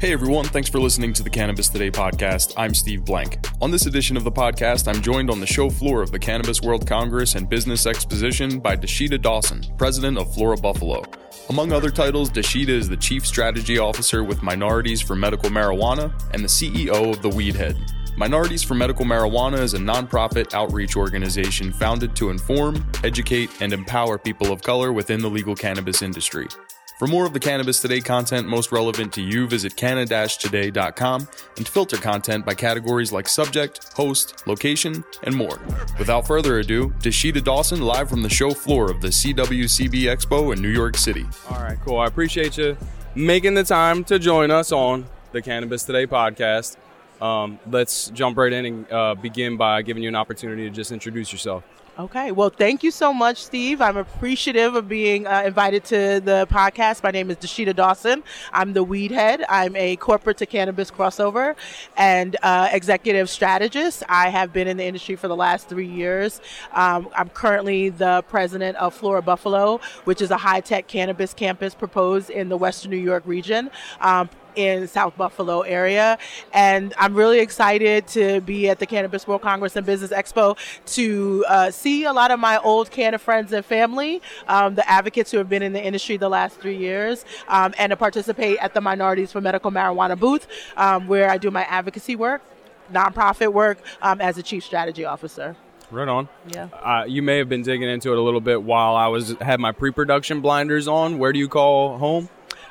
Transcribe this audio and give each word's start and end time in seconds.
Hey 0.00 0.12
everyone, 0.12 0.44
thanks 0.44 0.68
for 0.68 0.78
listening 0.78 1.12
to 1.14 1.24
the 1.24 1.30
Cannabis 1.30 1.68
Today 1.68 1.90
podcast. 1.90 2.54
I'm 2.56 2.72
Steve 2.72 3.04
Blank. 3.04 3.44
On 3.60 3.72
this 3.72 3.86
edition 3.86 4.16
of 4.16 4.22
the 4.22 4.30
podcast, 4.30 4.86
I'm 4.86 5.02
joined 5.02 5.28
on 5.28 5.40
the 5.40 5.46
show 5.46 5.68
floor 5.68 6.00
of 6.00 6.12
the 6.12 6.18
Cannabis 6.20 6.62
World 6.62 6.86
Congress 6.86 7.34
and 7.34 7.48
Business 7.48 7.84
Exposition 7.84 8.60
by 8.60 8.76
Dasheeda 8.76 9.20
Dawson, 9.20 9.64
president 9.76 10.16
of 10.16 10.32
Flora 10.32 10.56
Buffalo. 10.56 11.02
Among 11.48 11.72
other 11.72 11.90
titles, 11.90 12.30
Dasheeda 12.30 12.68
is 12.68 12.88
the 12.88 12.96
chief 12.96 13.26
strategy 13.26 13.78
officer 13.78 14.22
with 14.22 14.44
Minorities 14.44 15.00
for 15.00 15.16
Medical 15.16 15.50
Marijuana 15.50 16.12
and 16.32 16.44
the 16.44 16.48
CEO 16.48 17.10
of 17.10 17.20
the 17.20 17.30
Weedhead. 17.30 17.76
Minorities 18.16 18.62
for 18.62 18.74
Medical 18.74 19.04
Marijuana 19.04 19.58
is 19.58 19.74
a 19.74 19.78
nonprofit 19.78 20.54
outreach 20.54 20.96
organization 20.96 21.72
founded 21.72 22.14
to 22.14 22.30
inform, 22.30 22.88
educate, 23.02 23.50
and 23.60 23.72
empower 23.72 24.18
people 24.18 24.52
of 24.52 24.62
color 24.62 24.92
within 24.92 25.20
the 25.20 25.30
legal 25.30 25.56
cannabis 25.56 26.02
industry. 26.02 26.46
For 26.98 27.06
more 27.06 27.24
of 27.24 27.32
the 27.32 27.38
Cannabis 27.38 27.80
Today 27.80 28.00
content 28.00 28.48
most 28.48 28.72
relevant 28.72 29.12
to 29.12 29.22
you, 29.22 29.46
visit 29.46 29.76
canna-today.com 29.76 31.28
and 31.56 31.68
filter 31.68 31.96
content 31.96 32.44
by 32.44 32.54
categories 32.54 33.12
like 33.12 33.28
subject, 33.28 33.92
host, 33.94 34.44
location, 34.48 35.04
and 35.22 35.32
more. 35.32 35.60
Without 35.96 36.26
further 36.26 36.58
ado, 36.58 36.88
Dasheeda 36.98 37.44
Dawson 37.44 37.82
live 37.82 38.10
from 38.10 38.22
the 38.22 38.28
show 38.28 38.50
floor 38.50 38.90
of 38.90 39.00
the 39.00 39.08
CWCB 39.08 40.12
Expo 40.12 40.52
in 40.52 40.60
New 40.60 40.70
York 40.70 40.96
City. 40.96 41.24
All 41.48 41.62
right, 41.62 41.78
cool. 41.84 41.98
I 41.98 42.06
appreciate 42.06 42.58
you 42.58 42.76
making 43.14 43.54
the 43.54 43.62
time 43.62 44.02
to 44.04 44.18
join 44.18 44.50
us 44.50 44.72
on 44.72 45.06
the 45.30 45.40
Cannabis 45.40 45.84
Today 45.84 46.04
podcast. 46.04 46.76
Um, 47.20 47.58
let's 47.70 48.10
jump 48.10 48.36
right 48.36 48.52
in 48.52 48.64
and 48.64 48.92
uh, 48.92 49.14
begin 49.14 49.56
by 49.56 49.82
giving 49.82 50.02
you 50.02 50.08
an 50.08 50.16
opportunity 50.16 50.68
to 50.68 50.70
just 50.70 50.92
introduce 50.92 51.32
yourself. 51.32 51.64
Okay. 51.98 52.30
Well, 52.30 52.48
thank 52.48 52.84
you 52.84 52.92
so 52.92 53.12
much, 53.12 53.42
Steve. 53.42 53.80
I'm 53.80 53.96
appreciative 53.96 54.76
of 54.76 54.88
being 54.88 55.26
uh, 55.26 55.42
invited 55.44 55.82
to 55.86 56.20
the 56.24 56.46
podcast. 56.48 57.02
My 57.02 57.10
name 57.10 57.28
is 57.28 57.38
Dasheeda 57.38 57.74
Dawson. 57.74 58.22
I'm 58.52 58.72
the 58.72 58.84
weed 58.84 59.10
head. 59.10 59.44
I'm 59.48 59.74
a 59.74 59.96
corporate 59.96 60.36
to 60.36 60.46
cannabis 60.46 60.92
crossover 60.92 61.56
and 61.96 62.36
uh, 62.44 62.68
executive 62.70 63.28
strategist. 63.28 64.04
I 64.08 64.28
have 64.28 64.52
been 64.52 64.68
in 64.68 64.76
the 64.76 64.84
industry 64.84 65.16
for 65.16 65.26
the 65.26 65.34
last 65.34 65.68
three 65.68 65.88
years. 65.88 66.40
Um, 66.72 67.08
I'm 67.16 67.30
currently 67.30 67.88
the 67.88 68.22
president 68.28 68.76
of 68.76 68.94
Flora 68.94 69.20
Buffalo, 69.20 69.80
which 70.04 70.22
is 70.22 70.30
a 70.30 70.36
high 70.36 70.60
tech 70.60 70.86
cannabis 70.86 71.34
campus 71.34 71.74
proposed 71.74 72.30
in 72.30 72.48
the 72.48 72.56
Western 72.56 72.92
New 72.92 72.96
York 72.96 73.24
region. 73.26 73.72
Um, 74.00 74.30
in 74.58 74.88
South 74.88 75.16
Buffalo 75.16 75.60
area. 75.60 76.18
And 76.52 76.92
I'm 76.98 77.14
really 77.14 77.38
excited 77.38 78.08
to 78.08 78.40
be 78.40 78.68
at 78.68 78.80
the 78.80 78.86
Cannabis 78.86 79.26
World 79.26 79.40
Congress 79.40 79.76
and 79.76 79.86
Business 79.86 80.10
Expo 80.10 80.58
to 80.94 81.44
uh, 81.48 81.70
see 81.70 82.04
a 82.04 82.12
lot 82.12 82.32
of 82.32 82.40
my 82.40 82.58
old 82.58 82.90
Canna 82.90 83.18
friends 83.18 83.52
and 83.52 83.64
family, 83.64 84.20
um, 84.48 84.74
the 84.74 84.88
advocates 84.90 85.30
who 85.30 85.38
have 85.38 85.48
been 85.48 85.62
in 85.62 85.72
the 85.72 85.82
industry 85.82 86.16
the 86.16 86.28
last 86.28 86.60
three 86.60 86.76
years, 86.76 87.24
um, 87.46 87.72
and 87.78 87.90
to 87.90 87.96
participate 87.96 88.58
at 88.58 88.74
the 88.74 88.80
Minorities 88.80 89.30
for 89.30 89.40
Medical 89.40 89.70
Marijuana 89.70 90.18
booth 90.18 90.48
um, 90.76 91.06
where 91.06 91.30
I 91.30 91.38
do 91.38 91.52
my 91.52 91.62
advocacy 91.64 92.16
work, 92.16 92.42
nonprofit 92.92 93.52
work 93.52 93.78
um, 94.02 94.20
as 94.20 94.38
a 94.38 94.42
chief 94.42 94.64
strategy 94.64 95.04
officer. 95.04 95.54
Right 95.90 96.08
on. 96.08 96.28
Yeah. 96.48 96.68
Uh, 96.82 97.04
you 97.06 97.22
may 97.22 97.38
have 97.38 97.48
been 97.48 97.62
digging 97.62 97.88
into 97.88 98.12
it 98.12 98.18
a 98.18 98.20
little 98.20 98.42
bit 98.42 98.62
while 98.62 98.96
I 98.96 99.06
was 99.06 99.36
had 99.40 99.58
my 99.60 99.72
pre-production 99.72 100.40
blinders 100.40 100.88
on. 100.88 101.18
Where 101.18 101.32
do 101.32 101.38
you 101.38 101.48
call 101.48 101.96
home? 101.96 102.28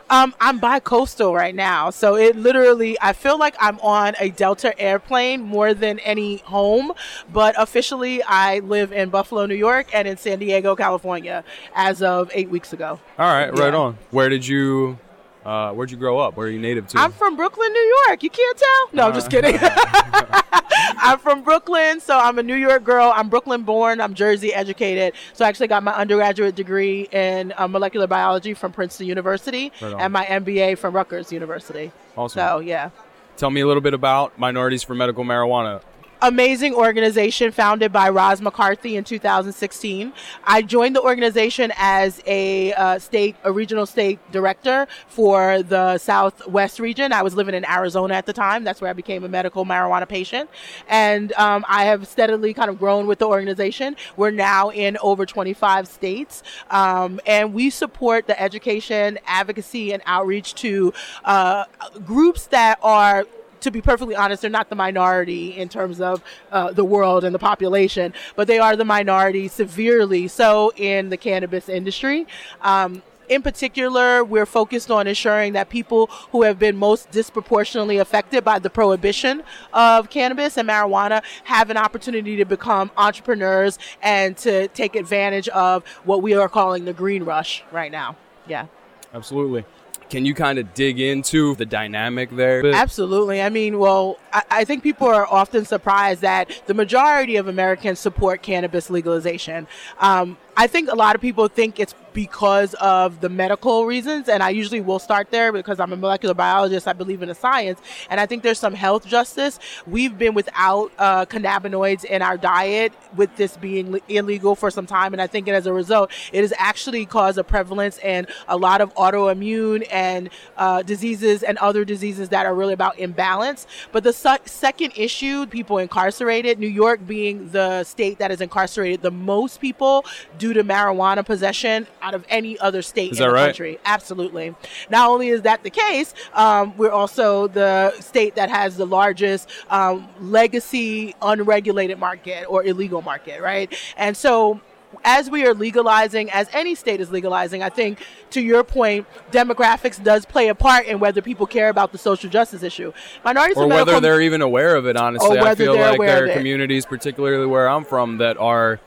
Um, 0.09 0.33
I'm 0.39 0.59
bi-coastal 0.59 1.33
right 1.33 1.53
now, 1.53 1.89
so 1.89 2.15
it 2.15 2.35
literally 2.35 2.97
I 3.01 3.13
feel 3.13 3.37
like 3.37 3.55
I'm 3.59 3.79
on 3.79 4.15
a 4.19 4.29
Delta 4.29 4.77
airplane 4.79 5.41
more 5.41 5.73
than 5.73 5.99
any 5.99 6.37
home. 6.37 6.93
But 7.31 7.55
officially, 7.57 8.23
I 8.23 8.59
live 8.59 8.93
in 8.93 9.09
Buffalo, 9.09 9.45
New 9.45 9.55
York, 9.55 9.87
and 9.93 10.07
in 10.07 10.17
San 10.17 10.39
Diego, 10.39 10.75
California, 10.75 11.43
as 11.75 12.01
of 12.01 12.31
eight 12.33 12.49
weeks 12.49 12.71
ago. 12.71 12.99
All 13.19 13.33
right, 13.33 13.49
right 13.49 13.73
on. 13.73 13.97
Where 14.11 14.29
did 14.29 14.47
you? 14.47 14.97
Uh, 15.45 15.71
where'd 15.71 15.91
you 15.91 15.97
grow 15.97 16.19
up? 16.19 16.35
Where 16.35 16.47
are 16.47 16.49
you 16.49 16.59
native 16.59 16.87
to? 16.87 16.99
I'm 16.99 17.11
from 17.11 17.35
Brooklyn, 17.37 17.71
New 17.71 18.01
York. 18.07 18.21
You 18.23 18.29
can't 18.29 18.57
tell? 18.57 18.89
No, 18.93 19.07
I'm 19.07 19.13
just 19.13 19.29
kidding. 19.29 19.57
I'm 21.01 21.19
from 21.19 21.43
Brooklyn, 21.43 21.99
so 21.99 22.17
I'm 22.17 22.39
a 22.39 22.43
New 22.43 22.55
York 22.55 22.83
girl. 22.83 23.13
I'm 23.15 23.29
Brooklyn 23.29 23.63
born. 23.63 24.01
I'm 24.01 24.13
Jersey 24.13 24.53
educated. 24.53 25.13
So 25.33 25.45
I 25.45 25.47
actually 25.47 25.67
got 25.67 25.83
my 25.83 25.93
undergraduate 25.93 26.55
degree 26.55 27.07
in 27.11 27.53
uh, 27.55 27.67
molecular 27.67 28.07
biology 28.07 28.53
from 28.53 28.71
Princeton 28.71 29.05
University 29.05 29.71
Right 29.81 29.95
and 29.99 30.11
my 30.11 30.25
MBA 30.25 30.77
from 30.79 30.95
Rutgers 30.95 31.31
University. 31.31 31.91
awesome. 32.15 32.39
So 32.39 32.59
yeah. 32.59 32.89
Tell 33.37 33.51
me 33.51 33.61
a 33.61 33.67
little 33.67 33.81
bit 33.81 33.93
about 33.93 34.39
Minorities 34.39 34.81
for 34.81 34.95
Medical 34.95 35.23
Marijuana. 35.23 35.81
Amazing 36.21 36.73
organization 36.73 37.51
founded 37.51 37.91
by 37.91 38.09
Roz 38.09 38.41
McCarthy 38.41 38.95
in 38.95 39.03
2016. 39.03 40.13
I 40.43 40.61
joined 40.61 40.95
the 40.95 41.01
organization 41.01 41.71
as 41.77 42.21
a 42.25 42.73
uh, 42.73 42.99
state, 42.99 43.35
a 43.43 43.51
regional 43.51 43.85
state 43.85 44.19
director 44.31 44.87
for 45.07 45.61
the 45.63 45.97
Southwest 45.97 46.79
region. 46.79 47.13
I 47.13 47.21
was 47.21 47.35
living 47.35 47.55
in 47.55 47.65
Arizona 47.65 48.15
at 48.15 48.25
the 48.25 48.33
time. 48.33 48.63
That's 48.63 48.81
where 48.81 48.89
I 48.89 48.93
became 48.93 49.23
a 49.23 49.29
medical 49.29 49.65
marijuana 49.65 50.07
patient. 50.07 50.49
And 50.87 51.33
um, 51.33 51.65
I 51.67 51.85
have 51.85 52.07
steadily 52.07 52.53
kind 52.53 52.69
of 52.69 52.79
grown 52.79 53.07
with 53.07 53.19
the 53.19 53.27
organization. 53.27 53.95
We're 54.15 54.31
now 54.31 54.69
in 54.69 54.97
over 55.01 55.25
25 55.25 55.87
states. 55.87 56.43
Um, 56.71 57.19
and 57.25 57.53
we 57.53 57.69
support 57.69 58.27
the 58.27 58.39
education, 58.41 59.19
advocacy, 59.25 59.93
and 59.93 60.01
outreach 60.05 60.55
to 60.55 60.93
uh, 61.25 61.65
groups 62.05 62.47
that 62.47 62.79
are 62.81 63.25
to 63.61 63.71
be 63.71 63.81
perfectly 63.81 64.15
honest, 64.15 64.41
they're 64.41 64.51
not 64.51 64.69
the 64.69 64.75
minority 64.75 65.57
in 65.57 65.69
terms 65.69 66.01
of 66.01 66.23
uh, 66.51 66.71
the 66.71 66.85
world 66.85 67.23
and 67.23 67.33
the 67.33 67.39
population, 67.39 68.13
but 68.35 68.47
they 68.47 68.59
are 68.59 68.75
the 68.75 68.85
minority 68.85 69.47
severely 69.47 70.27
so 70.27 70.71
in 70.75 71.09
the 71.09 71.17
cannabis 71.17 71.69
industry. 71.69 72.27
Um, 72.61 73.01
in 73.29 73.41
particular, 73.41 74.23
we're 74.23 74.45
focused 74.45 74.89
on 74.89 75.07
ensuring 75.07 75.53
that 75.53 75.69
people 75.69 76.07
who 76.31 76.43
have 76.43 76.57
been 76.57 76.77
most 76.77 77.11
disproportionately 77.11 77.97
affected 77.97 78.43
by 78.43 78.59
the 78.59 78.69
prohibition 78.69 79.43
of 79.73 80.09
cannabis 80.09 80.57
and 80.57 80.69
marijuana 80.69 81.21
have 81.43 81.69
an 81.69 81.77
opportunity 81.77 82.37
to 82.37 82.45
become 82.45 82.89
entrepreneurs 82.95 83.79
and 84.01 84.37
to 84.37 84.67
take 84.69 84.95
advantage 84.95 85.49
of 85.49 85.85
what 86.05 86.21
we 86.21 86.33
are 86.35 86.49
calling 86.49 86.85
the 86.85 86.93
green 86.93 87.23
rush 87.23 87.63
right 87.71 87.91
now. 87.91 88.15
Yeah. 88.47 88.67
Absolutely. 89.13 89.65
Can 90.09 90.25
you 90.25 90.33
kind 90.33 90.57
of 90.57 90.73
dig 90.73 90.99
into 90.99 91.55
the 91.55 91.65
dynamic 91.65 92.29
there? 92.31 92.65
Absolutely. 92.65 93.41
I 93.41 93.49
mean, 93.49 93.77
well, 93.77 94.17
I, 94.31 94.43
I 94.49 94.63
think 94.65 94.83
people 94.83 95.07
are 95.07 95.27
often 95.27 95.65
surprised 95.65 96.21
that 96.21 96.49
the 96.65 96.73
majority 96.73 97.35
of 97.35 97.47
Americans 97.47 97.99
support 97.99 98.41
cannabis 98.41 98.89
legalization. 98.89 99.67
Um, 99.99 100.37
I 100.55 100.67
think 100.67 100.89
a 100.89 100.95
lot 100.95 101.15
of 101.15 101.21
people 101.21 101.47
think 101.47 101.79
it's 101.79 101.93
because 102.17 102.73
of 102.81 103.21
the 103.21 103.29
medical 103.29 103.85
reasons, 103.85 104.27
and 104.27 104.41
I 104.41 104.49
usually 104.49 104.81
will 104.81 104.97
start 104.97 105.29
there 105.29 105.51
because 105.51 105.79
I'm 105.79 105.93
a 105.93 105.95
molecular 105.95 106.33
biologist. 106.33 106.87
I 106.87 106.93
believe 106.93 107.21
in 107.21 107.29
the 107.29 107.35
science, 107.35 107.79
and 108.09 108.19
I 108.19 108.25
think 108.25 108.41
there's 108.41 108.57
some 108.57 108.73
health 108.73 109.05
justice. 109.05 109.59
We've 109.85 110.17
been 110.17 110.33
without 110.33 110.91
uh, 110.97 111.27
cannabinoids 111.27 112.05
in 112.05 112.23
our 112.23 112.35
diet, 112.35 112.91
with 113.15 113.35
this 113.35 113.55
being 113.55 114.01
illegal 114.09 114.55
for 114.55 114.71
some 114.71 114.87
time, 114.87 115.13
and 115.13 115.21
I 115.21 115.27
think 115.27 115.47
as 115.47 115.67
a 115.67 115.73
result, 115.73 116.09
it 116.33 116.41
has 116.41 116.51
actually 116.57 117.05
caused 117.05 117.37
a 117.37 117.43
prevalence 117.43 117.99
and 117.99 118.25
a 118.47 118.57
lot 118.57 118.81
of 118.81 118.91
autoimmune 118.95 119.85
and 119.91 120.31
uh, 120.57 120.81
diseases 120.81 121.43
and 121.43 121.59
other 121.59 121.85
diseases 121.85 122.29
that 122.29 122.47
are 122.47 122.55
really 122.55 122.73
about 122.73 122.97
imbalance. 122.97 123.67
But 123.91 124.03
the 124.03 124.11
su- 124.11 124.43
second 124.45 124.93
issue, 124.95 125.45
people 125.45 125.77
incarcerated, 125.77 126.57
New 126.57 126.65
York 126.65 127.05
being 127.05 127.51
the 127.51 127.83
state 127.83 128.17
that 128.17 128.31
has 128.31 128.41
incarcerated 128.41 129.03
the 129.03 129.11
most 129.11 129.61
people 129.61 130.03
due 130.39 130.53
to 130.53 130.63
marijuana 130.63 131.23
possession 131.23 131.85
out 132.07 132.13
of 132.13 132.25
any 132.29 132.57
other 132.59 132.81
state 132.81 133.11
Is 133.11 133.19
in 133.19 133.23
that 133.23 133.29
the 133.29 133.33
right? 133.33 133.45
country. 133.47 133.79
Absolutely. 133.85 134.55
Not 134.89 135.09
only 135.09 135.29
is 135.29 135.41
that 135.41 135.63
the 135.63 135.69
case, 135.69 136.13
um, 136.33 136.75
we're 136.77 136.91
also 136.91 137.47
the 137.47 137.91
state 137.99 138.35
that 138.35 138.49
has 138.49 138.77
the 138.77 138.85
largest 138.85 139.49
um, 139.69 140.07
legacy 140.21 141.15
unregulated 141.21 141.99
market 141.99 142.45
or 142.47 142.63
illegal 142.63 143.01
market, 143.01 143.41
right? 143.41 143.73
And 143.97 144.15
so 144.15 144.61
as 145.03 145.29
we 145.29 145.45
are 145.45 145.53
legalizing, 145.53 146.31
as 146.31 146.47
any 146.53 146.73
state 146.75 147.01
is 147.01 147.11
legalizing, 147.11 147.61
I 147.61 147.69
think 147.69 147.99
to 148.31 148.41
your 148.41 148.63
point, 148.63 149.05
demographics 149.31 150.01
does 150.01 150.25
play 150.25 150.47
a 150.47 150.55
part 150.55 150.85
in 150.85 150.99
whether 150.99 151.21
people 151.21 151.45
care 151.45 151.67
about 151.67 151.91
the 151.91 151.97
social 151.97 152.29
justice 152.29 152.63
issue. 152.63 152.93
Minorities 153.25 153.57
or 153.57 153.67
whether 153.67 153.99
they're 153.99 154.21
even 154.21 154.41
aware 154.41 154.77
of 154.77 154.87
it, 154.87 154.95
honestly. 154.95 155.37
Or 155.37 155.45
I 155.45 155.55
feel 155.55 155.73
they're 155.73 155.89
like 155.89 155.97
aware 155.97 156.07
there 156.07 156.23
are 156.23 156.27
it. 156.27 156.37
communities, 156.37 156.85
particularly 156.85 157.45
where 157.45 157.67
I'm 157.67 157.83
from, 157.83 158.19
that 158.19 158.37
are 158.37 158.79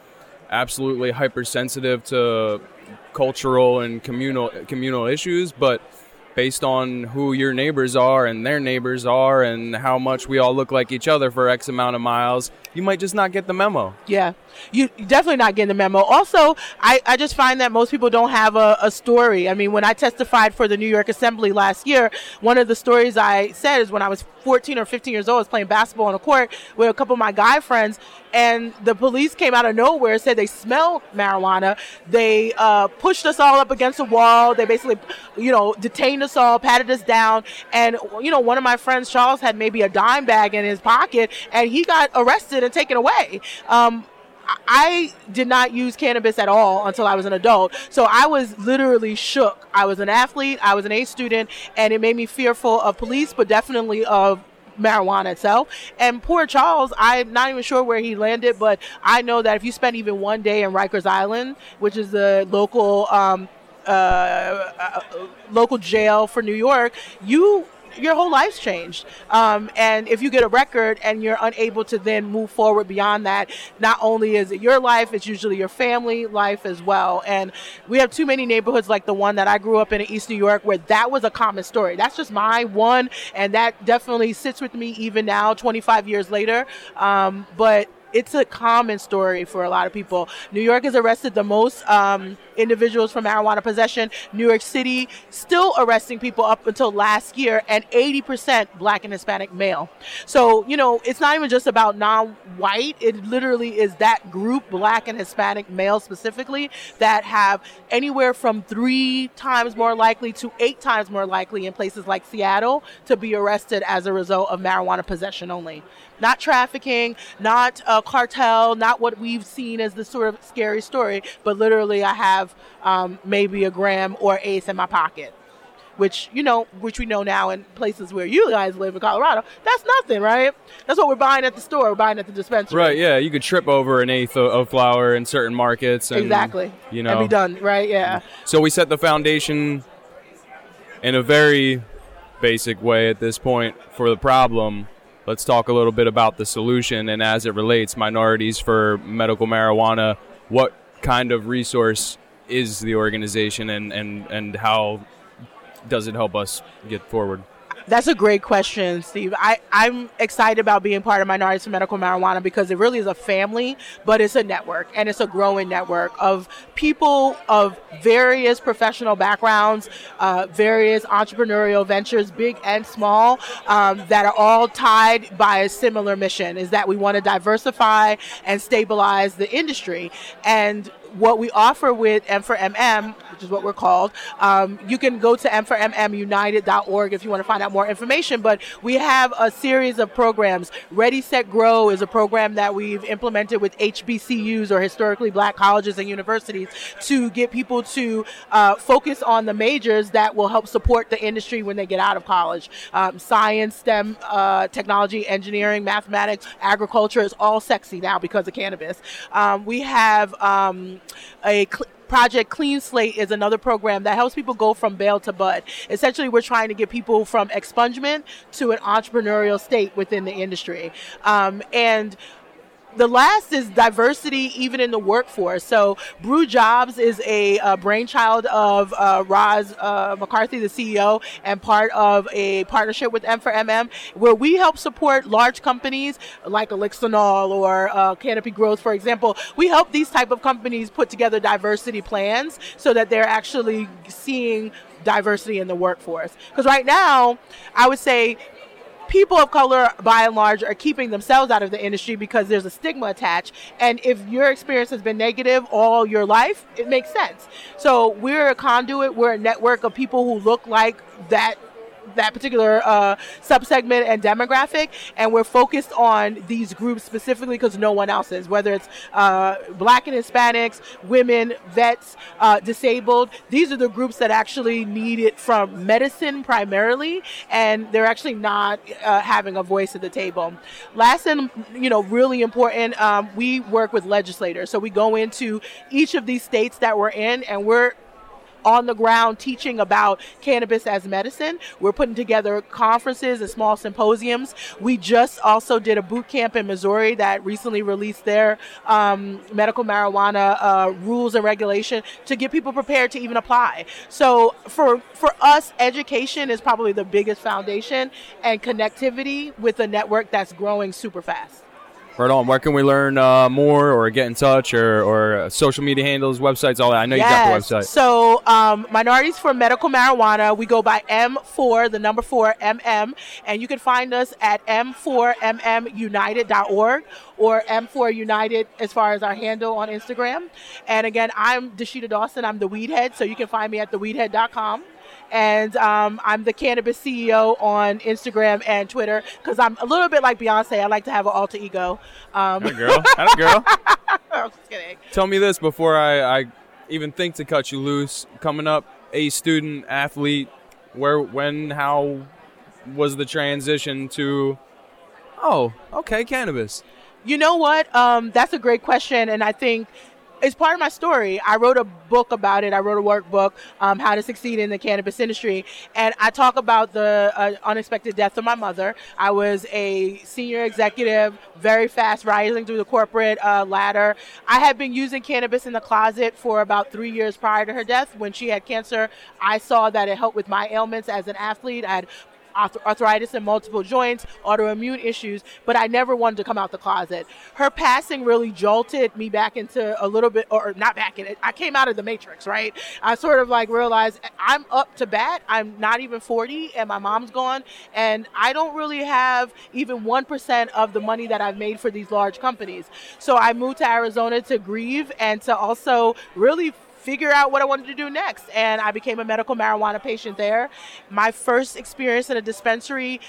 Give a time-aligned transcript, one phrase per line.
[0.50, 2.60] absolutely hypersensitive to
[3.12, 5.82] cultural and communal communal issues, but
[6.34, 10.54] based on who your neighbors are and their neighbors are and how much we all
[10.54, 13.52] look like each other for X amount of miles, you might just not get the
[13.52, 13.94] memo.
[14.06, 14.34] Yeah,
[14.72, 15.98] you definitely not getting the memo.
[15.98, 19.48] Also, I, I just find that most people don't have a, a story.
[19.48, 22.10] I mean, when I testified for the New York Assembly last year,
[22.40, 25.36] one of the stories I said is when I was 14 or 15 years old,
[25.36, 27.98] I was playing basketball on a court with a couple of my guy friends,
[28.32, 31.78] and the police came out of nowhere, said they smelled marijuana.
[32.08, 34.54] They uh, pushed us all up against a wall.
[34.54, 34.98] They basically,
[35.36, 39.10] you know, detained us all, patted us down, and you know, one of my friends,
[39.10, 42.96] Charles, had maybe a dime bag in his pocket, and he got arrested and taken
[42.96, 43.40] away.
[43.68, 44.04] Um,
[44.66, 47.74] I did not use cannabis at all until I was an adult.
[47.88, 49.68] So I was literally shook.
[49.72, 52.98] I was an athlete, I was an A student, and it made me fearful of
[52.98, 54.42] police, but definitely of
[54.78, 55.68] marijuana itself.
[55.98, 59.64] And poor Charles, I'm not even sure where he landed, but I know that if
[59.64, 63.48] you spend even one day in Rikers Island, which is the local um,
[63.86, 63.90] uh,
[64.78, 65.00] uh,
[65.50, 66.92] local jail for New York,
[67.24, 67.66] you
[67.98, 69.06] your whole life's changed.
[69.30, 73.26] Um, and if you get a record and you're unable to then move forward beyond
[73.26, 77.22] that, not only is it your life, it's usually your family life as well.
[77.26, 77.52] And
[77.88, 80.28] we have too many neighborhoods like the one that I grew up in in East
[80.28, 81.96] New York where that was a common story.
[81.96, 86.66] That's just my one, and that definitely sits with me even now, 25 years later.
[86.96, 90.28] Um, but it's a common story for a lot of people.
[90.52, 94.10] New York has arrested the most um, individuals for marijuana possession.
[94.32, 99.52] New York City still arresting people up until last year, and 80% black and Hispanic
[99.52, 99.88] male.
[100.26, 104.68] So, you know, it's not even just about non white, it literally is that group,
[104.70, 110.80] black and Hispanic male specifically, that have anywhere from three times more likely to eight
[110.80, 115.06] times more likely in places like Seattle to be arrested as a result of marijuana
[115.06, 115.82] possession only
[116.20, 121.22] not trafficking, not a cartel, not what we've seen as the sort of scary story,
[121.44, 125.34] but literally I have um, maybe a gram or ace in my pocket.
[125.96, 129.44] Which you know, which we know now in places where you guys live in Colorado,
[129.64, 130.54] that's nothing, right?
[130.86, 132.78] That's what we're buying at the store, we're buying at the dispensary.
[132.78, 132.96] Right?
[132.96, 136.10] Yeah, you could trip over an eighth of, of flower in certain markets.
[136.10, 136.72] And, exactly.
[136.90, 137.86] You know, and be done, right?
[137.86, 138.20] Yeah.
[138.46, 139.84] So we set the foundation
[141.02, 141.82] in a very
[142.40, 144.88] basic way at this point for the problem
[145.26, 149.46] let's talk a little bit about the solution and as it relates minorities for medical
[149.46, 150.16] marijuana
[150.48, 152.18] what kind of resource
[152.48, 155.04] is the organization and, and, and how
[155.88, 157.42] does it help us get forward
[157.90, 159.34] that's a great question, Steve.
[159.36, 163.06] I, I'm excited about being part of Minorities for Medical Marijuana because it really is
[163.06, 168.60] a family, but it's a network and it's a growing network of people of various
[168.60, 169.90] professional backgrounds,
[170.20, 176.14] uh, various entrepreneurial ventures, big and small, um, that are all tied by a similar
[176.14, 178.14] mission is that we want to diversify
[178.44, 180.12] and stabilize the industry.
[180.44, 185.36] And what we offer with M4MM, which is what we're called, um, you can go
[185.36, 188.40] to m4mmunited.org if you want to find out more information.
[188.40, 190.70] But we have a series of programs.
[190.90, 195.98] Ready, Set, Grow is a program that we've implemented with HBCUs or historically black colleges
[195.98, 196.68] and universities
[197.02, 201.62] to get people to uh, focus on the majors that will help support the industry
[201.62, 202.70] when they get out of college.
[202.92, 209.00] Um, science, STEM, uh, technology, engineering, mathematics, agriculture is all sexy now because of cannabis.
[209.32, 210.99] Um, we have um,
[211.44, 215.32] a cl- Project Clean Slate is another program that helps people go from bail to
[215.32, 215.62] bud.
[215.88, 220.90] Essentially, we're trying to get people from expungement to an entrepreneurial state within the industry.
[221.22, 222.16] Um, and
[222.96, 225.64] the last is diversity even in the workforce.
[225.64, 231.90] So Brew Jobs is a, brainchild of uh, Roz uh, McCarthy, the CEO, and part
[231.92, 238.14] of a partnership with M4MM, where we help support large companies like Elixinol or uh,
[238.16, 239.36] Canopy Growth, for example.
[239.56, 244.72] We help these type of companies put together diversity plans so that they're actually seeing
[245.04, 246.32] diversity in the workforce.
[246.50, 247.38] Because right now,
[247.74, 248.36] I would say
[249.10, 252.64] people of color, by and large, are keeping themselves out of the industry because there's
[252.64, 253.52] a stigma attached.
[253.78, 257.48] And if your experience has been negative all your life, it makes sense.
[257.76, 261.56] So we're a conduit, we're a network of people who look like that
[262.16, 267.92] that particular uh, subsegment and demographic, and we're focused on these groups specifically because no
[267.92, 268.48] one else is.
[268.48, 274.30] Whether it's uh, Black and Hispanics, women, vets, uh, disabled, these are the groups that
[274.30, 280.00] actually need it from medicine primarily, and they're actually not uh, having a voice at
[280.00, 280.52] the table.
[280.94, 285.60] Last and you know really important, um, we work with legislators, so we go into
[285.90, 287.92] each of these states that we're in, and we're
[288.64, 291.58] on the ground teaching about cannabis as medicine.
[291.80, 294.54] We're putting together conferences and small symposiums.
[294.80, 299.84] We just also did a boot camp in Missouri that recently released their um, medical
[299.84, 303.86] marijuana uh, rules and regulation to get people prepared to even apply.
[304.08, 308.10] So for for us, education is probably the biggest foundation
[308.42, 311.64] and connectivity with a network that's growing super fast.
[312.20, 312.46] Right on.
[312.46, 316.04] Where can we learn uh, more or get in touch or, or uh, social media
[316.04, 316.98] handles, websites, all that?
[316.98, 317.84] I know you got the website.
[317.84, 323.14] So, um, Minorities for Medical Marijuana, we go by M4, the number 4, MM,
[323.46, 327.04] and you can find us at m4mmunited.org
[327.38, 330.50] or M4 United as far as our handle on Instagram.
[330.88, 332.44] And again, I'm Dasheeda Dawson.
[332.44, 333.14] I'm the Weedhead.
[333.14, 334.82] So you can find me at theweedhead.com
[335.30, 340.22] and um, I'm the cannabis CEO on Instagram and Twitter because I'm a little bit
[340.22, 340.80] like Beyonce.
[340.80, 342.00] I like to have an alter ego.
[342.34, 343.64] Um, That girl, that girl.
[344.32, 344.96] I'm just kidding.
[345.12, 346.44] Tell me this before I, I
[346.88, 348.26] even think to cut you loose.
[348.40, 350.48] Coming up, a student athlete.
[350.92, 352.26] Where, when, how
[352.94, 354.58] was the transition to?
[355.42, 356.82] Oh, okay, cannabis.
[357.24, 357.94] You know what?
[357.94, 359.88] Um, that's a great question, and I think
[360.42, 361.40] it's part of my story.
[361.40, 362.72] I wrote a book about it.
[362.72, 365.64] I wrote a workbook, um, How to Succeed in the Cannabis Industry.
[365.94, 368.94] And I talk about the uh, unexpected death of my mother.
[369.18, 374.16] I was a senior executive, very fast rising through the corporate uh, ladder.
[374.48, 377.84] I had been using cannabis in the closet for about three years prior to her
[377.84, 378.16] death.
[378.16, 381.84] When she had cancer, I saw that it helped with my ailments as an athlete.
[381.84, 382.06] I had
[382.86, 387.26] arthritis in multiple joints, autoimmune issues, but I never wanted to come out the closet.
[387.54, 391.38] Her passing really jolted me back into a little bit, or not back in it.
[391.42, 392.74] I came out of the matrix, right?
[393.02, 395.42] I sort of like realized I'm up to bat.
[395.48, 397.62] I'm not even 40 and my mom's gone
[397.94, 402.10] and I don't really have even 1% of the money that I've made for these
[402.10, 402.86] large companies.
[403.18, 407.64] So I moved to Arizona to grieve and to also really figure out what I
[407.64, 408.44] wanted to do next.
[408.54, 410.70] And I became a medical marijuana patient there.
[411.08, 413.20] My first experience in a dispensary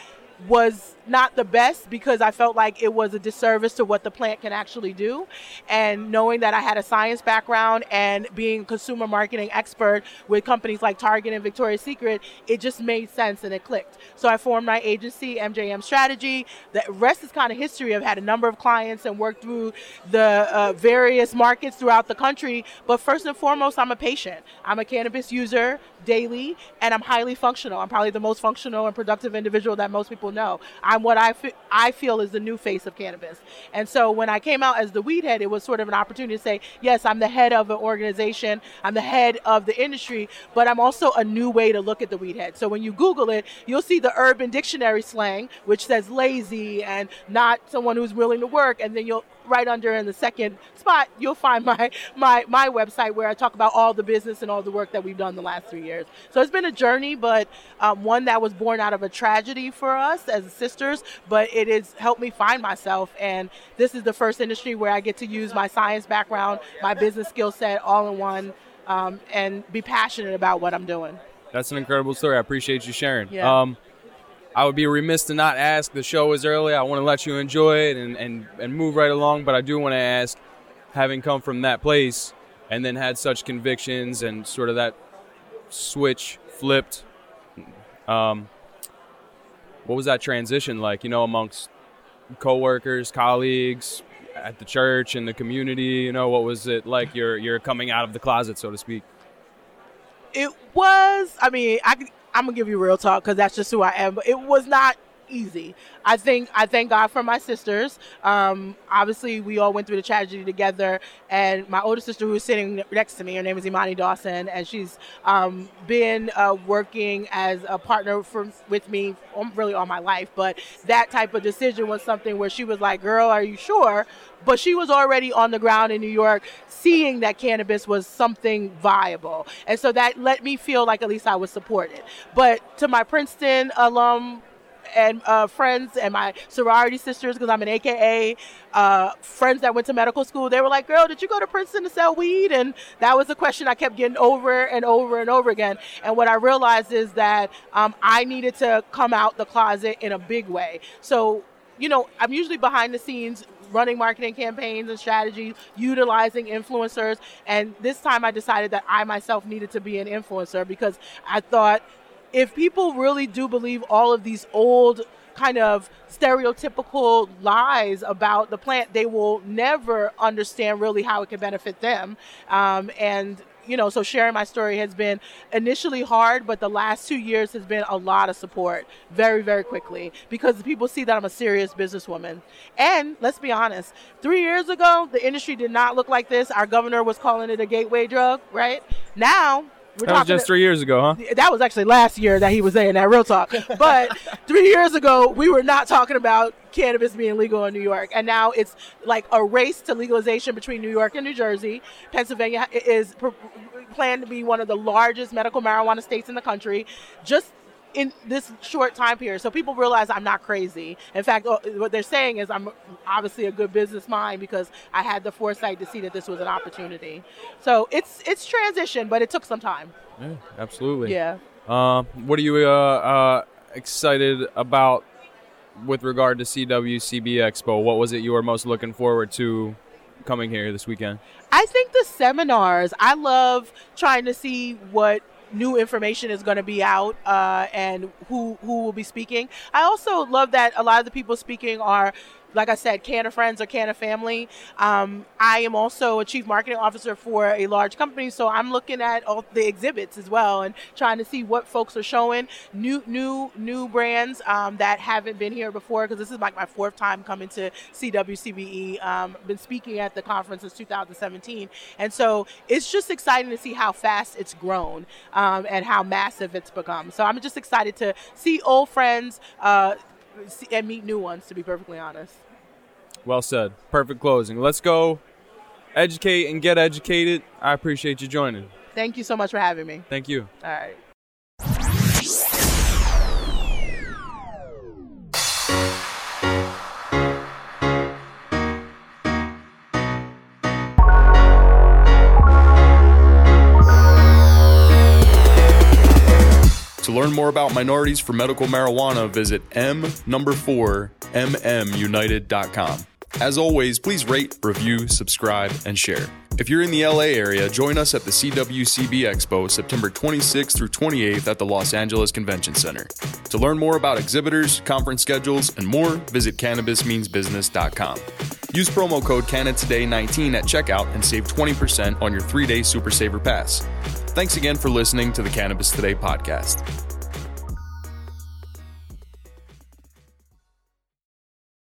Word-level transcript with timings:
was 0.47 0.95
not 1.07 1.35
the 1.35 1.43
best 1.43 1.89
because 1.89 2.21
I 2.21 2.31
felt 2.31 2.55
like 2.55 2.81
it 2.81 2.93
was 2.93 3.13
a 3.13 3.19
disservice 3.19 3.73
to 3.73 3.85
what 3.85 4.03
the 4.03 4.11
plant 4.11 4.41
can 4.41 4.53
actually 4.53 4.93
do. 4.93 5.27
And 5.67 6.11
knowing 6.11 6.39
that 6.41 6.53
I 6.53 6.59
had 6.59 6.77
a 6.77 6.83
science 6.83 7.21
background 7.21 7.85
and 7.91 8.27
being 8.35 8.61
a 8.61 8.65
consumer 8.65 9.07
marketing 9.07 9.49
expert 9.51 10.03
with 10.27 10.45
companies 10.45 10.81
like 10.81 10.97
Target 10.97 11.33
and 11.33 11.43
Victoria's 11.43 11.81
Secret, 11.81 12.21
it 12.47 12.59
just 12.59 12.79
made 12.81 13.09
sense 13.09 13.43
and 13.43 13.53
it 13.53 13.63
clicked. 13.63 13.97
So 14.15 14.29
I 14.29 14.37
formed 14.37 14.65
my 14.65 14.79
agency, 14.83 15.35
MJM 15.35 15.83
Strategy. 15.83 16.45
The 16.71 16.83
rest 16.89 17.23
is 17.23 17.31
kind 17.31 17.51
of 17.51 17.57
history. 17.57 17.95
I've 17.95 18.03
had 18.03 18.17
a 18.17 18.21
number 18.21 18.47
of 18.47 18.57
clients 18.57 19.05
and 19.05 19.17
worked 19.19 19.41
through 19.41 19.73
the 20.09 20.47
uh, 20.51 20.73
various 20.73 21.33
markets 21.33 21.77
throughout 21.77 22.07
the 22.07 22.15
country. 22.15 22.65
But 22.87 22.97
first 22.97 23.25
and 23.25 23.35
foremost, 23.35 23.77
I'm 23.77 23.91
a 23.91 23.95
patient. 23.95 24.39
I'm 24.63 24.79
a 24.79 24.85
cannabis 24.85 25.31
user 25.31 25.79
daily 26.05 26.57
and 26.81 26.93
I'm 26.93 27.01
highly 27.01 27.35
functional. 27.35 27.79
I'm 27.79 27.89
probably 27.89 28.09
the 28.09 28.19
most 28.19 28.39
functional 28.39 28.87
and 28.87 28.95
productive 28.95 29.35
individual 29.35 29.75
that 29.77 29.91
most 29.91 30.09
people 30.09 30.31
know. 30.31 30.59
I'm 30.83 31.03
what 31.03 31.17
I, 31.17 31.33
I 31.71 31.91
feel 31.91 32.21
is 32.21 32.31
the 32.31 32.39
new 32.39 32.57
face 32.57 32.85
of 32.85 32.95
cannabis. 32.95 33.39
And 33.73 33.87
so 33.87 34.11
when 34.11 34.29
I 34.29 34.39
came 34.39 34.63
out 34.63 34.79
as 34.79 34.91
the 34.91 35.01
weed 35.01 35.23
head, 35.23 35.41
it 35.41 35.49
was 35.49 35.63
sort 35.63 35.79
of 35.79 35.87
an 35.87 35.93
opportunity 35.93 36.37
to 36.37 36.41
say, 36.41 36.61
yes, 36.81 37.05
I'm 37.05 37.19
the 37.19 37.27
head 37.27 37.53
of 37.53 37.69
an 37.69 37.77
organization, 37.77 38.61
I'm 38.83 38.93
the 38.93 39.01
head 39.01 39.39
of 39.45 39.65
the 39.65 39.81
industry, 39.81 40.29
but 40.53 40.67
I'm 40.67 40.79
also 40.79 41.11
a 41.11 41.23
new 41.23 41.49
way 41.49 41.71
to 41.71 41.81
look 41.81 42.01
at 42.01 42.09
the 42.09 42.17
weed 42.17 42.35
head. 42.35 42.57
So 42.57 42.67
when 42.67 42.83
you 42.83 42.91
Google 42.91 43.29
it, 43.29 43.45
you'll 43.65 43.81
see 43.81 43.99
the 43.99 44.13
Urban 44.17 44.49
Dictionary 44.49 45.01
slang, 45.01 45.49
which 45.65 45.85
says 45.85 46.09
lazy 46.09 46.83
and 46.83 47.09
not 47.27 47.59
someone 47.69 47.95
who's 47.95 48.13
willing 48.13 48.39
to 48.39 48.47
work, 48.47 48.81
and 48.81 48.95
then 48.95 49.05
you'll 49.05 49.25
right 49.47 49.67
under 49.67 49.93
in 49.93 50.05
the 50.05 50.13
second 50.13 50.57
spot, 50.75 51.09
you'll 51.19 51.35
find 51.35 51.65
my 51.65 51.91
my 52.15 52.45
my 52.47 52.69
website 52.69 53.15
where 53.15 53.27
I 53.27 53.33
talk 53.33 53.53
about 53.55 53.71
all 53.73 53.93
the 53.93 54.03
business 54.03 54.41
and 54.41 54.51
all 54.51 54.61
the 54.61 54.71
work 54.71 54.91
that 54.91 55.03
we've 55.03 55.17
done 55.17 55.35
the 55.35 55.41
last 55.41 55.67
three 55.67 55.83
years. 55.83 56.05
So 56.31 56.41
it's 56.41 56.51
been 56.51 56.65
a 56.65 56.71
journey, 56.71 57.15
but 57.15 57.47
um, 57.79 58.03
one 58.03 58.25
that 58.25 58.41
was 58.41 58.53
born 58.53 58.79
out 58.79 58.93
of 58.93 59.03
a 59.03 59.09
tragedy 59.09 59.71
for 59.71 59.95
us 59.95 60.27
as 60.27 60.51
sisters. 60.53 61.03
But 61.29 61.53
it 61.53 61.67
has 61.67 61.93
helped 61.93 62.21
me 62.21 62.29
find 62.29 62.61
myself, 62.61 63.13
and 63.19 63.49
this 63.77 63.95
is 63.95 64.03
the 64.03 64.13
first 64.13 64.41
industry 64.41 64.75
where 64.75 64.91
I 64.91 64.99
get 64.99 65.17
to 65.17 65.25
use 65.25 65.53
my 65.53 65.67
science 65.67 66.05
background, 66.05 66.59
my 66.81 66.93
business 66.93 67.27
skill 67.27 67.51
set, 67.51 67.81
all 67.81 68.11
in 68.11 68.17
one, 68.17 68.53
um, 68.87 69.19
and 69.31 69.69
be 69.71 69.81
passionate 69.81 70.33
about 70.33 70.61
what 70.61 70.73
I'm 70.73 70.85
doing. 70.85 71.19
That's 71.51 71.71
an 71.71 71.77
incredible 71.77 72.13
story. 72.13 72.37
I 72.37 72.39
appreciate 72.39 72.87
you 72.87 72.93
sharing. 72.93 73.27
Yeah. 73.31 73.61
Um, 73.61 73.77
I 74.53 74.65
would 74.65 74.75
be 74.75 74.85
remiss 74.85 75.23
to 75.25 75.33
not 75.33 75.57
ask. 75.57 75.93
The 75.93 76.03
show 76.03 76.33
is 76.33 76.43
early. 76.43 76.73
I 76.73 76.81
want 76.81 76.99
to 76.99 77.03
let 77.03 77.25
you 77.25 77.37
enjoy 77.37 77.77
it 77.89 77.97
and, 77.97 78.17
and, 78.17 78.47
and 78.59 78.75
move 78.75 78.95
right 78.95 79.11
along, 79.11 79.45
but 79.45 79.55
I 79.55 79.61
do 79.61 79.79
want 79.79 79.93
to 79.93 79.97
ask, 79.97 80.37
having 80.91 81.21
come 81.21 81.41
from 81.41 81.61
that 81.61 81.81
place 81.81 82.33
and 82.69 82.83
then 82.83 82.97
had 82.97 83.17
such 83.17 83.45
convictions 83.45 84.23
and 84.23 84.45
sort 84.45 84.67
of 84.67 84.75
that 84.75 84.93
switch 85.69 86.37
flipped, 86.49 87.05
um, 88.07 88.49
what 89.85 89.95
was 89.95 90.05
that 90.05 90.19
transition 90.19 90.79
like, 90.79 91.03
you 91.03 91.09
know, 91.09 91.23
amongst 91.23 91.69
coworkers, 92.39 93.09
colleagues, 93.11 94.03
at 94.35 94.59
the 94.59 94.65
church 94.65 95.15
and 95.15 95.27
the 95.27 95.33
community? 95.33 96.03
You 96.03 96.11
know, 96.11 96.27
what 96.29 96.43
was 96.43 96.67
it 96.67 96.85
like? 96.85 97.15
You're, 97.15 97.37
you're 97.37 97.59
coming 97.59 97.89
out 97.89 98.03
of 98.03 98.11
the 98.11 98.19
closet, 98.19 98.57
so 98.57 98.69
to 98.69 98.77
speak. 98.77 99.03
It 100.33 100.51
was, 100.73 101.35
I 101.41 101.49
mean, 101.49 101.79
I 101.83 101.95
I'm 102.33 102.45
gonna 102.45 102.55
give 102.55 102.67
you 102.67 102.77
real 102.77 102.97
talk 102.97 103.23
because 103.23 103.37
that's 103.37 103.55
just 103.55 103.71
who 103.71 103.81
I 103.81 103.93
am. 103.95 104.15
But 104.15 104.27
it 104.27 104.39
was 104.39 104.67
not 104.67 104.97
easy. 105.31 105.73
I 106.05 106.17
think 106.17 106.49
I 106.53 106.65
thank 106.65 106.89
God 106.89 107.07
for 107.07 107.23
my 107.23 107.37
sisters. 107.37 107.97
Um, 108.23 108.75
obviously, 108.89 109.41
we 109.41 109.57
all 109.57 109.73
went 109.73 109.87
through 109.87 109.95
the 109.95 110.01
tragedy 110.01 110.43
together, 110.43 110.99
and 111.29 111.67
my 111.69 111.81
older 111.81 112.01
sister, 112.01 112.25
who 112.25 112.33
is 112.33 112.43
sitting 112.43 112.83
next 112.91 113.15
to 113.15 113.23
me, 113.23 113.35
her 113.35 113.43
name 113.43 113.57
is 113.57 113.65
Imani 113.65 113.95
Dawson, 113.95 114.49
and 114.49 114.67
she's 114.67 114.99
um, 115.25 115.69
been 115.87 116.31
uh, 116.35 116.55
working 116.67 117.27
as 117.31 117.61
a 117.67 117.77
partner 117.77 118.23
for, 118.23 118.51
with 118.69 118.87
me 118.89 119.15
really 119.55 119.73
all 119.73 119.85
my 119.85 119.99
life. 119.99 120.29
But 120.35 120.59
that 120.85 121.09
type 121.09 121.33
of 121.33 121.43
decision 121.43 121.87
was 121.87 122.01
something 122.01 122.37
where 122.37 122.49
she 122.49 122.63
was 122.63 122.79
like, 122.79 123.01
"Girl, 123.01 123.29
are 123.29 123.43
you 123.43 123.57
sure?" 123.57 124.05
But 124.43 124.59
she 124.59 124.73
was 124.73 124.89
already 124.89 125.31
on 125.31 125.51
the 125.51 125.59
ground 125.59 125.91
in 125.91 126.01
New 126.01 126.07
York, 126.07 126.43
seeing 126.67 127.19
that 127.19 127.37
cannabis 127.37 127.87
was 127.87 128.07
something 128.07 128.71
viable, 128.81 129.47
and 129.67 129.79
so 129.79 129.91
that 129.91 130.19
let 130.19 130.43
me 130.43 130.57
feel 130.57 130.85
like 130.85 131.01
at 131.01 131.09
least 131.09 131.27
I 131.27 131.35
was 131.35 131.51
supported. 131.51 132.01
But 132.35 132.77
to 132.79 132.87
my 132.87 133.03
Princeton 133.03 133.71
alum 133.77 134.41
and 134.95 135.21
uh, 135.25 135.47
friends 135.47 135.97
and 135.97 136.13
my 136.13 136.33
sorority 136.47 136.97
sisters, 136.97 137.35
because 137.35 137.49
I'm 137.49 137.61
an 137.61 137.67
AKA, 137.67 138.35
uh, 138.73 139.11
friends 139.21 139.61
that 139.61 139.73
went 139.75 139.87
to 139.87 139.93
medical 139.93 140.23
school, 140.25 140.49
they 140.49 140.61
were 140.61 140.69
like, 140.69 140.87
Girl, 140.87 141.07
did 141.07 141.21
you 141.21 141.27
go 141.27 141.39
to 141.39 141.47
Princeton 141.47 141.83
to 141.83 141.89
sell 141.89 142.15
weed? 142.15 142.51
And 142.51 142.73
that 142.99 143.15
was 143.15 143.29
a 143.29 143.35
question 143.35 143.67
I 143.67 143.75
kept 143.75 143.95
getting 143.95 144.17
over 144.17 144.65
and 144.65 144.85
over 144.85 145.19
and 145.19 145.29
over 145.29 145.49
again. 145.49 145.77
And 146.03 146.15
what 146.15 146.27
I 146.27 146.35
realized 146.35 146.91
is 146.91 147.13
that 147.13 147.51
um, 147.73 147.95
I 148.01 148.23
needed 148.23 148.55
to 148.55 148.83
come 148.91 149.13
out 149.13 149.37
the 149.37 149.45
closet 149.45 149.97
in 150.01 150.11
a 150.11 150.19
big 150.19 150.47
way. 150.47 150.79
So, 151.01 151.43
you 151.79 151.89
know, 151.89 152.07
I'm 152.19 152.33
usually 152.33 152.57
behind 152.57 152.93
the 152.93 152.99
scenes 152.99 153.45
running 153.71 153.97
marketing 153.97 154.33
campaigns 154.33 154.89
and 154.89 154.99
strategies, 154.99 155.55
utilizing 155.75 156.45
influencers. 156.45 157.17
And 157.47 157.73
this 157.81 157.99
time 157.99 158.25
I 158.25 158.31
decided 158.31 158.71
that 158.71 158.83
I 158.87 159.03
myself 159.03 159.45
needed 159.45 159.71
to 159.71 159.81
be 159.81 159.99
an 159.99 160.07
influencer 160.07 160.67
because 160.67 160.99
I 161.27 161.41
thought 161.41 161.81
if 162.33 162.55
people 162.55 162.93
really 162.93 163.27
do 163.27 163.47
believe 163.47 163.83
all 163.83 164.13
of 164.13 164.23
these 164.23 164.47
old 164.53 165.01
kind 165.35 165.57
of 165.57 165.89
stereotypical 166.09 167.29
lies 167.41 168.03
about 168.05 168.49
the 168.49 168.57
plant, 168.57 168.93
they 168.93 169.05
will 169.05 169.41
never 169.45 170.11
understand 170.19 170.79
really 170.79 171.01
how 171.01 171.21
it 171.21 171.29
can 171.29 171.39
benefit 171.39 171.79
them. 171.81 172.17
Um, 172.49 172.91
and 172.99 173.41
you 173.67 173.77
know, 173.77 173.89
so 173.89 174.03
sharing 174.03 174.33
my 174.33 174.43
story 174.43 174.77
has 174.77 174.93
been 174.93 175.19
initially 175.53 176.01
hard, 176.01 176.47
but 176.47 176.59
the 176.59 176.69
last 176.69 177.07
two 177.07 177.17
years 177.17 177.53
has 177.53 177.63
been 177.63 177.83
a 177.89 177.97
lot 177.97 178.27
of 178.27 178.35
support 178.35 178.87
very, 179.11 179.41
very 179.41 179.63
quickly 179.63 180.11
because 180.29 180.61
people 180.63 180.87
see 180.87 181.03
that 181.03 181.15
I'm 181.15 181.25
a 181.25 181.29
serious 181.29 181.73
businesswoman. 181.73 182.41
And 182.77 183.15
let's 183.21 183.39
be 183.39 183.51
honest, 183.51 183.93
three 184.21 184.41
years 184.41 184.69
ago, 184.69 185.07
the 185.11 185.25
industry 185.25 185.55
did 185.55 185.71
not 185.71 185.95
look 185.95 186.09
like 186.09 186.29
this. 186.29 186.51
Our 186.51 186.65
governor 186.65 187.03
was 187.03 187.17
calling 187.17 187.49
it 187.49 187.59
a 187.59 187.65
gateway 187.65 188.07
drug, 188.07 188.41
right? 188.51 188.83
Now, 189.15 189.65
We're 189.99 190.07
That 190.07 190.19
was 190.19 190.27
just 190.27 190.47
three 190.47 190.61
years 190.61 190.81
ago, 190.81 191.01
huh? 191.01 191.15
that 191.35 191.51
was 191.51 191.59
actually 191.61 191.83
last 191.83 192.17
year 192.17 192.39
that 192.39 192.51
he 192.51 192.61
was 192.61 192.73
saying 192.73 192.93
that 192.93 193.09
real 193.09 193.23
talk. 193.23 193.53
But 193.77 194.17
three 194.47 194.67
years 194.67 194.93
ago 194.93 195.27
we 195.27 195.49
were 195.49 195.63
not 195.63 195.87
talking 195.87 196.15
about 196.15 196.53
cannabis 196.71 197.13
being 197.13 197.37
legal 197.37 197.65
in 197.65 197.73
new 197.73 197.81
york. 197.81 198.09
And 198.13 198.25
now 198.25 198.51
it's 198.51 198.75
like 199.05 199.25
a 199.31 199.43
race 199.43 199.81
to 199.81 199.93
legalization 199.93 200.55
between 200.55 200.81
new 200.81 200.89
york 200.89 201.15
and 201.15 201.25
new 201.25 201.33
jersey. 201.33 201.81
Pennsylvania 202.11 202.67
is 202.71 203.15
pr- 203.15 203.29
planned 203.93 204.21
to 204.21 204.27
be 204.27 204.43
one 204.43 204.61
of 204.61 204.67
the 204.67 204.77
largest 204.77 205.33
medical 205.33 205.61
marijuana 205.61 206.01
states 206.01 206.29
in 206.29 206.35
the 206.35 206.41
country. 206.41 206.85
Just 207.25 207.51
in 207.93 208.11
this 208.27 208.51
short 208.61 208.95
time 208.95 209.17
period 209.17 209.39
so 209.41 209.49
people 209.51 209.75
realize 209.75 210.09
i'm 210.09 210.23
not 210.23 210.41
crazy 210.43 210.97
in 211.13 211.23
fact 211.23 211.45
uh, 211.45 211.57
what 211.75 211.91
they're 211.91 212.01
saying 212.03 212.37
is 212.37 212.49
i'm 212.49 212.69
obviously 213.07 213.45
a 213.45 213.51
good 213.51 213.71
business 213.73 214.07
mind 214.07 214.39
because 214.39 214.71
i 214.93 215.01
had 215.01 215.23
the 215.23 215.31
foresight 215.31 215.79
to 215.79 215.85
see 215.85 215.99
that 215.99 216.13
this 216.13 216.27
was 216.27 216.39
an 216.39 216.47
opportunity 216.47 217.23
so 217.59 217.87
it's 217.91 218.21
it's 218.25 218.45
transition 218.45 219.07
but 219.07 219.21
it 219.21 219.29
took 219.29 219.45
some 219.45 219.59
time 219.59 219.91
Yeah, 220.19 220.35
absolutely. 220.57 221.11
yeah 221.11 221.37
Uh, 221.67 222.03
what 222.25 222.39
are 222.39 222.41
you 222.41 222.57
uh, 222.67 222.69
uh, 222.71 223.43
excited 223.75 224.47
about 224.55 225.03
with 225.85 226.03
regard 226.03 226.37
to 226.39 226.43
CWCB 226.43 227.35
Expo? 227.35 227.81
What 227.81 227.97
was 227.97 228.11
it 228.13 228.17
you 228.21 228.33
were 228.33 228.43
most 228.43 228.65
looking 228.65 228.93
forward 228.93 229.31
to 229.33 229.75
coming 230.25 230.49
here 230.49 230.71
this 230.71 230.85
weekend? 230.87 231.19
I 231.51 231.65
think 231.67 231.91
the 231.93 232.03
seminars, 232.05 232.93
I 232.99 233.13
love 233.13 233.71
trying 233.95 234.25
to 234.25 234.33
see 234.33 234.73
what 234.91 235.21
new 235.53 235.77
information 235.77 236.31
is 236.31 236.43
going 236.43 236.57
to 236.57 236.63
be 236.63 236.81
out 236.83 237.15
uh, 237.25 237.67
and 237.73 238.11
who 238.27 238.57
who 238.61 238.83
will 238.83 238.93
be 238.93 239.03
speaking. 239.03 239.49
I 239.73 239.83
also 239.83 240.25
love 240.25 240.51
that 240.51 240.73
a 240.75 240.83
lot 240.83 240.99
of 240.99 241.05
the 241.05 241.11
people 241.11 241.35
speaking 241.35 241.79
are 241.81 242.13
like 242.53 242.69
I 242.69 242.75
said, 242.75 243.03
Canna 243.03 243.31
friends 243.31 243.61
or 243.61 243.65
Canna 243.65 243.93
family. 243.93 244.49
Um, 244.77 245.25
I 245.39 245.59
am 245.59 245.75
also 245.75 246.19
a 246.19 246.25
chief 246.25 246.45
marketing 246.45 246.77
officer 246.77 247.15
for 247.15 247.47
a 247.47 247.67
large 247.67 247.97
company, 247.97 248.29
so 248.29 248.47
I'm 248.47 248.71
looking 248.71 249.01
at 249.01 249.25
all 249.25 249.45
the 249.53 249.67
exhibits 249.67 250.17
as 250.17 250.29
well 250.29 250.63
and 250.63 250.73
trying 250.95 251.17
to 251.17 251.25
see 251.25 251.43
what 251.43 251.67
folks 251.67 251.95
are 251.97 252.03
showing, 252.03 252.47
new 252.73 253.03
new 253.05 253.51
new 253.55 253.87
brands 253.87 254.41
um, 254.45 254.77
that 254.77 254.99
haven't 254.99 255.39
been 255.39 255.53
here 255.53 255.71
before. 255.71 256.07
Because 256.07 256.19
this 256.19 256.31
is 256.31 256.39
like 256.39 256.55
my 256.55 256.65
fourth 256.65 256.95
time 256.95 257.23
coming 257.23 257.47
to 257.49 257.71
CWCBE. 257.93 259.03
Um, 259.03 259.37
been 259.47 259.57
speaking 259.57 259.99
at 259.99 260.15
the 260.15 260.21
conference 260.21 260.61
since 260.61 260.73
2017, 260.73 261.69
and 261.99 262.11
so 262.11 262.47
it's 262.67 262.91
just 262.91 263.09
exciting 263.09 263.51
to 263.51 263.57
see 263.57 263.73
how 263.73 263.91
fast 263.91 264.35
it's 264.37 264.53
grown 264.53 265.05
um, 265.33 265.65
and 265.69 265.85
how 265.85 266.03
massive 266.03 266.55
it's 266.55 266.69
become. 266.69 267.11
So 267.11 267.23
I'm 267.23 267.39
just 267.41 267.57
excited 267.57 267.95
to 267.97 268.13
see 268.35 268.61
old 268.61 268.89
friends. 268.89 269.39
Uh, 269.59 269.95
see- 270.47 270.67
and 270.71 270.87
meet 270.87 271.03
new 271.05 271.19
ones 271.19 271.45
to 271.47 271.53
be 271.53 271.63
perfectly 271.63 271.99
honest 271.99 272.33
Well 273.25 273.41
said. 273.41 273.73
Perfect 273.91 274.19
closing. 274.19 274.59
Let's 274.59 274.81
go 274.81 275.19
educate 275.95 276.49
and 276.49 276.61
get 276.61 276.77
educated. 276.77 277.43
I 277.61 277.73
appreciate 277.73 278.21
you 278.21 278.27
joining. 278.27 278.69
thank 278.95 279.17
you 279.17 279.23
so 279.23 279.35
much 279.37 279.51
for 279.51 279.59
having 279.59 279.85
me 279.87 280.01
Thank 280.09 280.27
you. 280.29 280.47
all 280.63 280.69
right 280.71 280.95
learn 297.31 297.35
more 297.35 297.49
about 297.49 297.73
minorities 297.73 298.19
for 298.19 298.33
medical 298.33 298.67
marijuana, 298.67 299.29
visit 299.29 299.61
m 299.71 300.05
number 300.25 300.51
4 300.53 301.11
mmunited.com. 301.33 302.99
As 303.39 303.57
always, 303.57 303.97
please 303.97 304.25
rate, 304.25 304.57
review, 304.61 305.07
subscribe, 305.07 305.71
and 305.85 305.97
share. 305.97 306.27
If 306.59 306.69
you're 306.69 306.81
in 306.81 306.91
the 306.91 307.07
LA 307.07 307.31
area, 307.31 307.69
join 307.69 307.97
us 307.97 308.13
at 308.13 308.23
the 308.25 308.31
CWCB 308.31 309.21
Expo 309.21 309.71
September 309.71 310.09
26th 310.09 310.75
through 310.75 310.89
28th 310.89 311.47
at 311.47 311.57
the 311.57 311.65
Los 311.65 311.93
Angeles 311.93 312.29
Convention 312.33 312.75
Center. 312.75 313.05
To 313.45 313.57
learn 313.57 313.79
more 313.79 313.95
about 313.95 314.19
exhibitors, 314.19 314.81
conference 314.81 315.21
schedules, 315.21 315.75
and 315.77 315.87
more, 315.87 316.15
visit 316.33 316.57
cannabismeansbusiness.com. 316.57 318.17
Use 318.73 318.89
promo 318.89 319.23
code 319.23 319.45
CannaToday19 319.45 320.53
at 320.55 320.65
checkout 320.65 321.07
and 321.15 321.23
save 321.23 321.45
20% 321.45 322.21
on 322.21 322.33
your 322.33 322.41
three 322.41 322.65
day 322.65 322.83
Super 322.83 323.11
Saver 323.11 323.39
Pass. 323.39 323.87
Thanks 324.33 324.55
again 324.55 324.77
for 324.77 324.89
listening 324.89 325.33
to 325.33 325.41
the 325.41 325.49
Cannabis 325.49 325.91
Today 325.91 326.15
podcast. 326.15 327.10